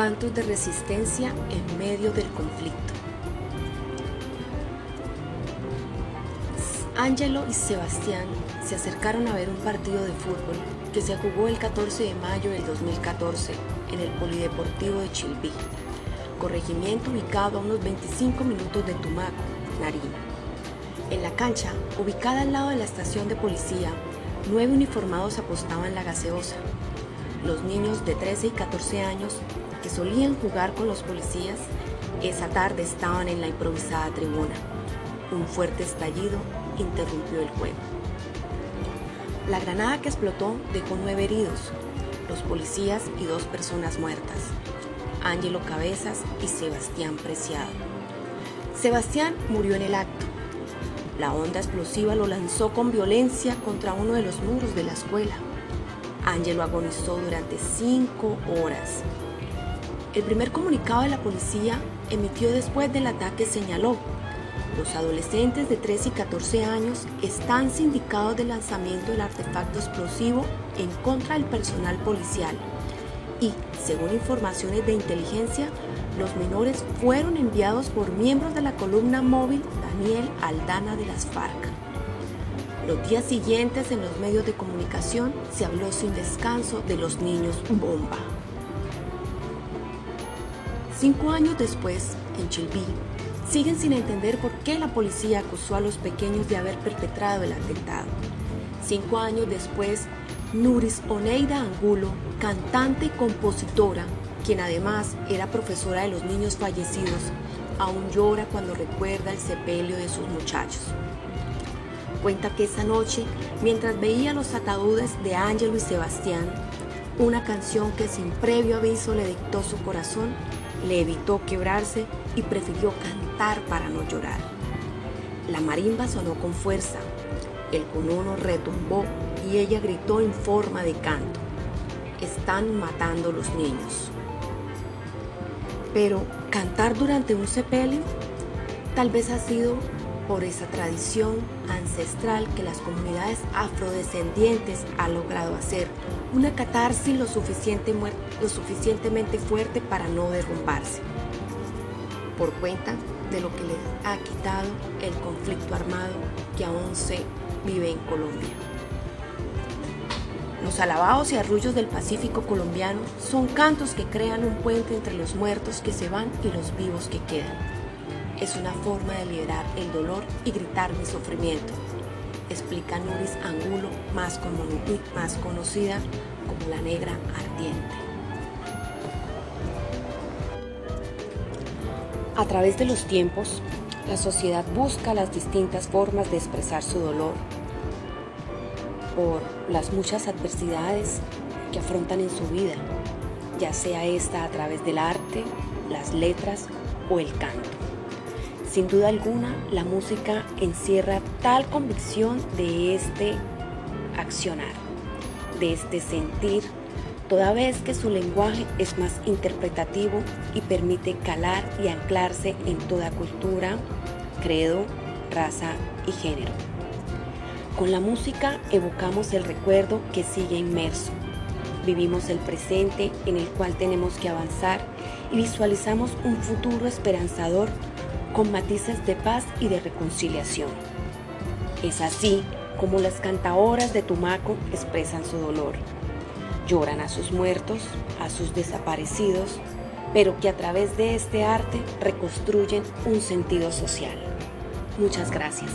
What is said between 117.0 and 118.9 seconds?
una canción que sin previo